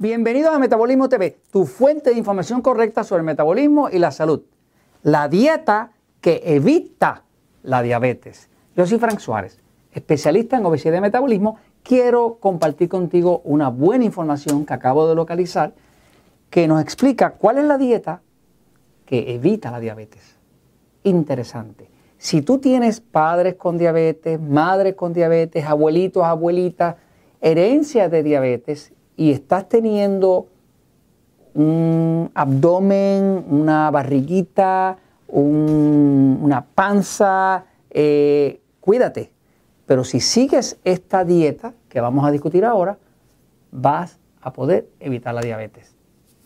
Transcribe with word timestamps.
Bienvenidos 0.00 0.54
a 0.54 0.60
Metabolismo 0.60 1.08
TV, 1.08 1.40
tu 1.50 1.66
fuente 1.66 2.10
de 2.10 2.16
información 2.16 2.62
correcta 2.62 3.02
sobre 3.02 3.22
el 3.22 3.26
metabolismo 3.26 3.90
y 3.90 3.98
la 3.98 4.12
salud. 4.12 4.42
La 5.02 5.26
dieta 5.26 5.90
que 6.20 6.40
evita 6.44 7.24
la 7.64 7.82
diabetes. 7.82 8.48
Yo 8.76 8.86
soy 8.86 9.00
Frank 9.00 9.18
Suárez, 9.18 9.58
especialista 9.90 10.56
en 10.56 10.64
obesidad 10.64 10.98
y 10.98 11.00
metabolismo. 11.00 11.58
Quiero 11.82 12.36
compartir 12.36 12.88
contigo 12.88 13.40
una 13.42 13.70
buena 13.70 14.04
información 14.04 14.64
que 14.64 14.72
acabo 14.72 15.08
de 15.08 15.16
localizar 15.16 15.74
que 16.48 16.68
nos 16.68 16.80
explica 16.80 17.32
cuál 17.32 17.58
es 17.58 17.64
la 17.64 17.76
dieta 17.76 18.22
que 19.04 19.34
evita 19.34 19.72
la 19.72 19.80
diabetes. 19.80 20.36
Interesante. 21.02 21.90
Si 22.18 22.42
tú 22.42 22.58
tienes 22.58 23.00
padres 23.00 23.56
con 23.56 23.78
diabetes, 23.78 24.40
madres 24.40 24.94
con 24.94 25.12
diabetes, 25.12 25.64
abuelitos, 25.64 26.22
abuelitas, 26.22 26.94
herencia 27.40 28.08
de 28.08 28.22
diabetes 28.22 28.92
y 29.18 29.32
estás 29.32 29.68
teniendo 29.68 30.46
un 31.52 32.30
abdomen, 32.34 33.44
una 33.50 33.90
barriguita, 33.90 34.96
una 35.26 36.64
panza, 36.74 37.64
eh, 37.90 38.60
cuídate. 38.80 39.32
Pero 39.86 40.04
si 40.04 40.20
sigues 40.20 40.78
esta 40.84 41.24
dieta 41.24 41.74
que 41.88 42.00
vamos 42.00 42.24
a 42.24 42.30
discutir 42.30 42.64
ahora, 42.64 42.96
vas 43.72 44.20
a 44.40 44.52
poder 44.52 44.88
evitar 45.00 45.34
la 45.34 45.40
diabetes. 45.40 45.96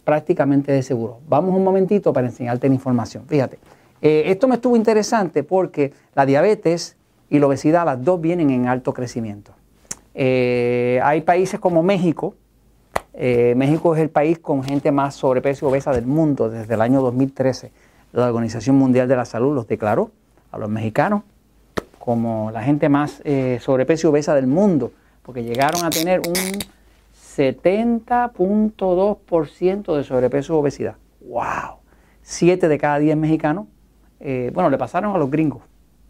Prácticamente 0.05 0.73
de 0.73 0.83
seguro. 0.83 1.21
Vamos 1.29 1.55
un 1.55 1.63
momentito 1.63 2.11
para 2.15 2.27
enseñarte 2.27 2.69
la 2.69 2.75
información. 2.75 3.25
Fíjate. 3.27 3.59
Eh, 4.01 4.25
esto 4.27 4.49
me 4.49 4.55
estuvo 4.55 4.77
interesante 4.77 5.45
porque 5.45 5.93
la 6.15 6.25
diabetes 6.25 6.97
y 7.29 7.39
la 7.39 7.49
obesidad, 7.49 7.85
las 7.85 8.03
dos 8.03 8.19
vienen 8.19 8.49
en 8.49 8.67
alto 8.67 8.95
crecimiento. 8.95 9.53
Eh, 10.15 11.01
hay 11.05 11.21
países 11.21 11.61
como 11.61 11.83
México. 11.83 12.35
Eh, 13.25 13.55
México 13.57 13.95
es 13.95 14.03
el 14.03 14.11
país 14.11 14.41
con 14.41 14.65
gente 14.65 14.91
más 14.91 15.15
sobrepeso 15.15 15.67
y 15.67 15.69
obesa 15.69 15.93
del 15.93 16.07
mundo 16.07 16.51
desde 16.51 16.75
el 16.75 16.81
año 16.81 17.01
2013. 17.01 17.71
La 18.13 18.27
Organización 18.27 18.75
Mundial 18.77 19.07
de 19.07 19.15
la 19.15 19.25
Salud 19.25 19.55
los 19.55 19.69
declaró 19.69 20.11
a 20.51 20.59
los 20.59 20.69
mexicanos 20.69 21.23
como 22.01 22.51
la 22.51 22.65
gente 22.65 22.89
más 22.89 23.23
sobrepeso 23.61 24.09
y 24.09 24.11
obesa 24.11 24.35
del 24.35 24.49
mundo, 24.49 24.91
porque 25.23 25.45
llegaron 25.45 25.85
a 25.85 25.91
tener 25.91 26.21
un 26.27 26.35
70.2% 27.15 29.97
de 29.97 30.03
sobrepeso 30.03 30.55
y 30.55 30.57
obesidad. 30.57 30.97
¡Wow! 31.21 31.77
Siete 32.23 32.67
de 32.67 32.77
cada 32.77 32.99
10 32.99 33.17
mexicanos 33.17 33.67
eh, 34.25 34.53
bueno, 34.55 34.71
le 34.71 34.79
pasaron 34.79 35.15
a 35.15 35.19
los 35.19 35.31
gringos. 35.31 35.63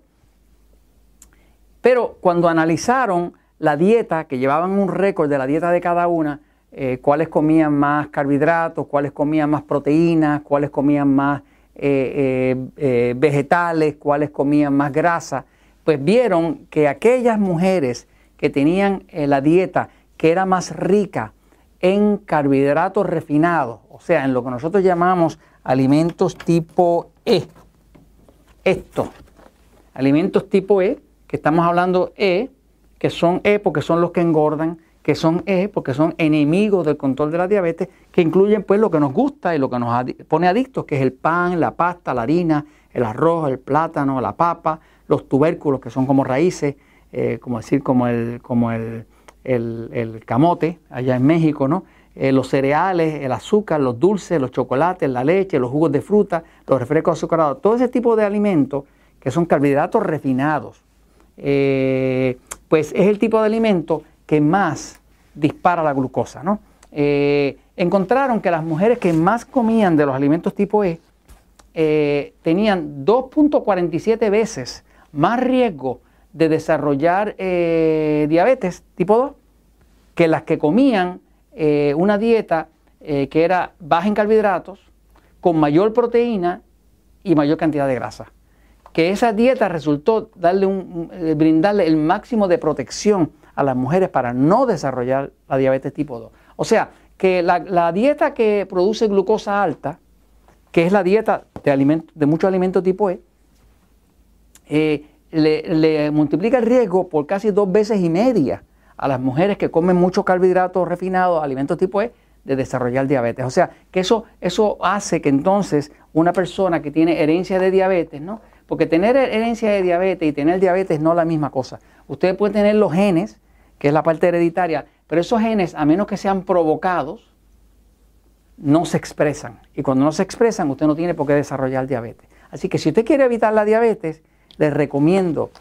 Pero 1.82 2.18
cuando 2.22 2.48
analizaron 2.48 3.34
la 3.58 3.76
dieta, 3.76 4.26
que 4.26 4.38
llevaban 4.38 4.70
un 4.70 4.88
récord 4.88 5.30
de 5.30 5.40
la 5.40 5.48
dieta 5.48 5.72
de 5.72 5.82
cada 5.82 6.08
una, 6.08 6.42
eh, 6.72 7.00
cuáles 7.02 7.28
comían 7.28 7.74
más 7.74 8.10
carbohidratos, 8.10 8.86
cuáles 8.86 9.14
comían 9.14 9.50
más 9.50 9.64
proteínas, 9.64 10.42
cuáles 10.42 10.70
comían 10.70 11.08
más 11.08 11.42
eh, 11.74 13.16
vegetales, 13.18 13.96
cuáles 13.96 14.30
comían 14.30 14.76
más 14.76 14.92
grasa, 14.92 15.46
pues 15.84 16.04
vieron 16.04 16.68
que 16.70 16.88
aquellas 16.88 17.40
mujeres 17.40 18.08
que 18.38 18.50
tenían 18.50 19.04
la 19.12 19.42
dieta 19.42 19.90
que 20.18 20.32
era 20.32 20.46
más 20.46 20.76
rica 20.76 21.34
en 21.80 22.18
carbohidratos 22.18 23.06
refinados, 23.06 23.80
o 23.90 24.00
sea, 24.00 24.26
en 24.26 24.34
lo 24.34 24.44
que 24.44 24.50
nosotros 24.50 24.84
llamamos 24.84 25.40
alimentos 25.64 26.38
tipo 26.38 27.12
E, 27.26 27.44
esto, 28.64 29.12
alimentos 29.94 30.50
tipo 30.50 30.82
E, 30.82 31.00
que 31.28 31.36
estamos 31.36 31.66
hablando 31.66 32.14
E, 32.16 32.50
que 32.98 33.10
son 33.10 33.42
E 33.44 33.60
porque 33.60 33.82
son 33.82 34.02
los 34.02 34.12
que 34.12 34.22
engordan, 34.22 34.80
que 35.04 35.14
son 35.14 35.44
E, 35.46 35.68
porque 35.68 35.94
son 35.94 36.16
enemigos 36.18 36.86
del 36.86 36.98
control 36.98 37.32
de 37.32 37.38
la 37.38 37.48
diabetes, 37.48 37.90
que 38.12 38.22
incluyen 38.22 38.64
pues 38.64 38.80
lo 38.80 38.90
que 38.90 39.00
nos 39.00 39.14
gusta 39.14 39.56
y 39.56 39.60
lo 39.60 39.70
que 39.70 39.78
nos 39.78 40.06
pone 40.28 40.48
adictos, 40.48 40.86
que 40.86 40.96
es 40.96 41.02
el 41.02 41.14
pan, 41.14 41.60
la 41.60 41.76
pasta, 41.76 42.14
la 42.14 42.24
harina, 42.24 42.66
el 42.92 43.04
arroz, 43.04 43.50
el 43.50 43.60
plátano, 43.60 44.22
la 44.22 44.36
papa, 44.36 44.80
los 45.08 45.28
tubérculos, 45.28 45.80
que 45.82 45.92
son 45.92 46.08
como 46.08 46.24
raíces, 46.24 46.76
eh, 47.12 47.40
como 47.40 47.58
decir, 47.58 47.82
como 47.82 48.08
el, 48.08 48.42
como 48.42 48.72
el, 48.72 49.06
camote 50.26 50.80
allá 50.90 51.16
en 51.16 51.26
México, 51.26 51.68
¿no? 51.68 51.86
Eh, 52.16 52.32
los 52.32 52.50
cereales, 52.50 53.22
el 53.24 53.32
azúcar, 53.32 53.80
los 53.80 54.00
dulces, 54.00 54.40
los 54.40 54.52
chocolates, 54.52 55.10
la 55.10 55.24
leche, 55.24 55.60
los 55.60 55.70
jugos 55.70 55.92
de 55.92 56.02
fruta, 56.02 56.44
los 56.68 56.80
refrescos 56.80 57.18
azucarados, 57.18 57.62
todo 57.62 57.76
ese 57.76 57.88
tipo 57.90 58.16
de 58.16 58.26
alimentos 58.26 58.86
que 59.20 59.32
son 59.32 59.46
carbohidratos 59.46 60.04
refinados, 60.04 60.82
eh, 61.38 62.38
pues 62.68 62.92
es 62.94 63.08
el 63.08 63.20
tipo 63.20 63.40
de 63.40 63.46
alimento 63.46 64.04
que 64.26 64.42
más 64.42 65.00
dispara 65.34 65.84
la 65.84 65.94
glucosa. 65.94 66.42
¿no? 66.44 66.60
Encontraron 66.92 68.40
que 68.40 68.50
las 68.50 68.64
mujeres 68.64 68.98
que 68.98 69.12
más 69.14 69.46
comían 69.46 69.98
de 69.98 70.06
los 70.06 70.16
alimentos 70.16 70.56
tipo 70.56 70.84
E 70.84 71.00
tenían 72.42 73.06
2.47 73.06 74.30
veces 74.30 74.86
más 75.12 75.40
riesgo 75.40 76.00
de 76.36 76.50
desarrollar 76.50 77.34
eh, 77.40 78.28
diabetes 78.30 78.84
tipo 78.94 79.18
2 79.18 79.32
que 80.14 80.28
las 80.28 80.44
que 80.44 80.60
comían 80.60 81.22
una 81.96 82.18
dieta 82.18 82.68
eh, 83.08 83.30
que 83.30 83.44
era 83.44 83.74
baja 83.80 84.08
en 84.08 84.16
carbohidratos, 84.16 84.80
con 85.40 85.60
mayor 85.60 85.94
proteína 85.94 86.64
y 87.24 87.36
mayor 87.36 87.56
cantidad 87.56 87.88
de 87.88 87.94
grasa. 87.94 88.32
Que 88.94 89.12
esa 89.12 89.32
dieta 89.32 89.70
resultó 89.70 90.32
darle 90.36 90.66
eh, 91.12 91.36
brindarle 91.38 91.86
el 91.86 91.98
máximo 91.98 92.48
de 92.48 92.58
protección 92.58 93.32
a 93.54 93.62
las 93.62 93.76
mujeres 93.76 94.10
para 94.10 94.34
no 94.34 94.66
desarrollar 94.66 95.34
la 95.48 95.58
diabetes 95.58 95.94
tipo 95.94 96.20
2. 96.20 96.32
O 96.56 96.66
sea, 96.66 96.90
que 97.16 97.44
la, 97.44 97.92
dieta 97.92 98.34
que 98.34 98.66
produce 98.68 99.08
glucosa 99.08 99.62
alta, 99.62 100.00
que 100.72 100.88
es 100.88 100.92
la 100.92 101.04
dieta 101.04 101.46
de, 101.64 102.04
de 102.12 102.26
muchos 102.26 102.48
alimentos 102.48 102.82
tipo 102.82 103.12
E, 103.12 103.22
eh, 104.68 105.06
le, 105.36 106.12
multiplica 106.12 106.58
el 106.58 106.66
riesgo 106.66 107.08
por 107.10 107.26
casi 107.26 107.52
dos 107.52 107.72
veces 107.72 108.02
y 108.02 108.10
media 108.10 108.64
a 108.98 109.08
las 109.08 109.20
mujeres 109.20 109.58
que 109.58 109.70
comen 109.70 109.98
muchos 109.98 110.24
carbohidratos 110.24 110.88
refinados, 110.88 111.44
alimentos 111.44 111.78
tipo 111.78 112.02
E, 112.02 112.14
de 112.46 112.56
desarrollar 112.56 113.08
diabetes. 113.08 113.46
O 113.46 113.50
sea, 113.50 113.72
que 113.92 114.00
eso, 114.00 114.26
eso 114.40 114.78
hace 114.82 115.22
que 115.22 115.30
entonces 115.30 115.92
una 116.14 116.32
persona 116.32 116.82
que 116.82 116.92
tiene 116.92 117.22
herencia 117.22 117.60
de 117.60 117.72
diabetes, 117.72 118.22
¿no? 118.22 118.42
Porque 118.68 118.86
tener 118.86 119.18
herencia 119.18 119.70
de 119.72 119.82
diabetes 119.82 120.30
y 120.30 120.32
tener 120.32 120.60
diabetes 120.60 121.00
no 121.00 121.12
es 121.12 121.16
la 121.18 121.26
misma 121.26 121.50
cosa. 121.50 121.80
Usted 122.08 122.38
puede 122.38 122.54
tener 122.54 122.76
los 122.76 122.94
genes, 122.94 123.40
que 123.78 123.90
es 123.90 123.94
la 123.94 124.04
parte 124.04 124.28
hereditaria, 124.28 124.86
pero 125.08 125.22
esos 125.22 125.42
genes, 125.42 125.76
a 125.76 125.86
menos 125.86 126.08
que 126.08 126.18
sean 126.18 126.44
provocados, 126.44 127.36
no 128.58 128.86
se 128.86 128.98
expresan. 128.98 129.60
Y 129.76 129.82
cuando 129.82 130.06
no 130.06 130.12
se 130.12 130.24
expresan, 130.24 130.70
usted 130.70 130.88
no 130.88 130.96
tiene 130.96 131.14
por 131.14 131.28
qué 131.28 131.34
desarrollar 131.34 131.88
diabetes. 131.88 132.30
Así 132.50 132.70
que 132.70 132.78
si 132.78 132.90
usted 132.90 133.06
quiere 133.06 133.26
evitar 133.26 133.54
la 133.54 133.66
diabetes, 133.66 134.24
les 134.58 134.74
recomiendo 134.74 135.52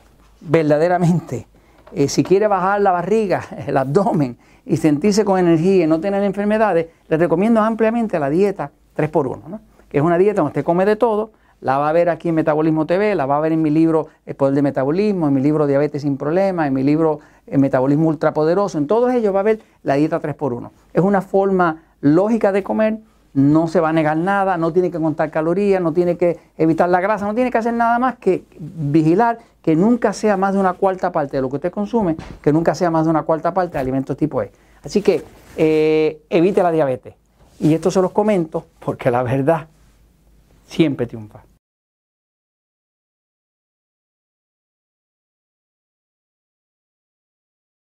verdaderamente, 0.40 1.46
eh, 1.92 2.08
si 2.08 2.22
quiere 2.22 2.46
bajar 2.48 2.80
la 2.80 2.92
barriga, 2.92 3.42
el 3.66 3.76
abdomen 3.76 4.36
y 4.66 4.76
sentirse 4.76 5.24
con 5.24 5.38
energía 5.38 5.84
y 5.84 5.86
no 5.86 6.00
tener 6.00 6.22
enfermedades, 6.22 6.86
les 7.08 7.20
recomiendo 7.20 7.60
ampliamente 7.60 8.18
la 8.18 8.30
dieta 8.30 8.70
3x1, 8.96 9.60
que 9.88 9.98
es 9.98 10.02
una 10.02 10.18
dieta 10.18 10.36
donde 10.36 10.50
usted 10.50 10.64
come 10.64 10.84
de 10.84 10.96
todo, 10.96 11.32
la 11.60 11.78
va 11.78 11.88
a 11.88 11.92
ver 11.92 12.10
aquí 12.10 12.28
en 12.28 12.34
Metabolismo 12.34 12.84
TV, 12.84 13.14
la 13.14 13.26
va 13.26 13.38
a 13.38 13.40
ver 13.40 13.52
en 13.52 13.62
mi 13.62 13.70
libro 13.70 14.08
El 14.26 14.34
Poder 14.34 14.54
de 14.54 14.62
Metabolismo, 14.62 15.28
en 15.28 15.34
mi 15.34 15.40
libro 15.40 15.66
Diabetes 15.66 16.02
sin 16.02 16.16
Problemas, 16.16 16.66
en 16.66 16.74
mi 16.74 16.82
libro 16.82 17.20
El 17.46 17.58
Metabolismo 17.58 18.08
Ultrapoderoso, 18.08 18.76
en 18.76 18.86
todos 18.86 19.14
ellos 19.14 19.34
va 19.34 19.40
a 19.40 19.44
ver 19.44 19.60
la 19.82 19.94
dieta 19.94 20.20
3x1. 20.20 20.70
Es 20.92 21.02
una 21.02 21.22
forma 21.22 21.82
lógica 22.00 22.52
de 22.52 22.62
comer, 22.62 22.98
no 23.34 23.66
se 23.66 23.80
va 23.80 23.90
a 23.90 23.92
negar 23.92 24.16
nada, 24.16 24.56
no 24.56 24.72
tiene 24.72 24.90
que 24.90 24.98
contar 24.98 25.30
calorías, 25.30 25.82
no 25.82 25.92
tiene 25.92 26.16
que 26.16 26.38
evitar 26.56 26.88
la 26.88 27.00
grasa, 27.00 27.26
no 27.26 27.34
tiene 27.34 27.50
que 27.50 27.58
hacer 27.58 27.74
nada 27.74 27.98
más 27.98 28.16
que 28.16 28.44
vigilar 28.58 29.38
que 29.60 29.74
nunca 29.74 30.12
sea 30.12 30.36
más 30.36 30.54
de 30.54 30.60
una 30.60 30.74
cuarta 30.74 31.10
parte 31.10 31.36
de 31.36 31.42
lo 31.42 31.48
que 31.48 31.56
usted 31.56 31.72
consume, 31.72 32.16
que 32.42 32.52
nunca 32.52 32.74
sea 32.74 32.90
más 32.90 33.04
de 33.04 33.10
una 33.10 33.22
cuarta 33.22 33.52
parte 33.52 33.72
de 33.72 33.78
alimentos 33.80 34.16
tipo 34.16 34.42
E. 34.42 34.52
Así 34.84 35.02
que 35.02 35.24
eh, 35.56 36.22
evite 36.30 36.62
la 36.62 36.70
diabetes. 36.70 37.14
Y 37.58 37.72
esto 37.74 37.90
se 37.90 38.00
los 38.00 38.12
comento 38.12 38.66
porque 38.78 39.10
la 39.10 39.22
verdad 39.22 39.68
siempre 40.66 41.06
triunfa. 41.06 41.42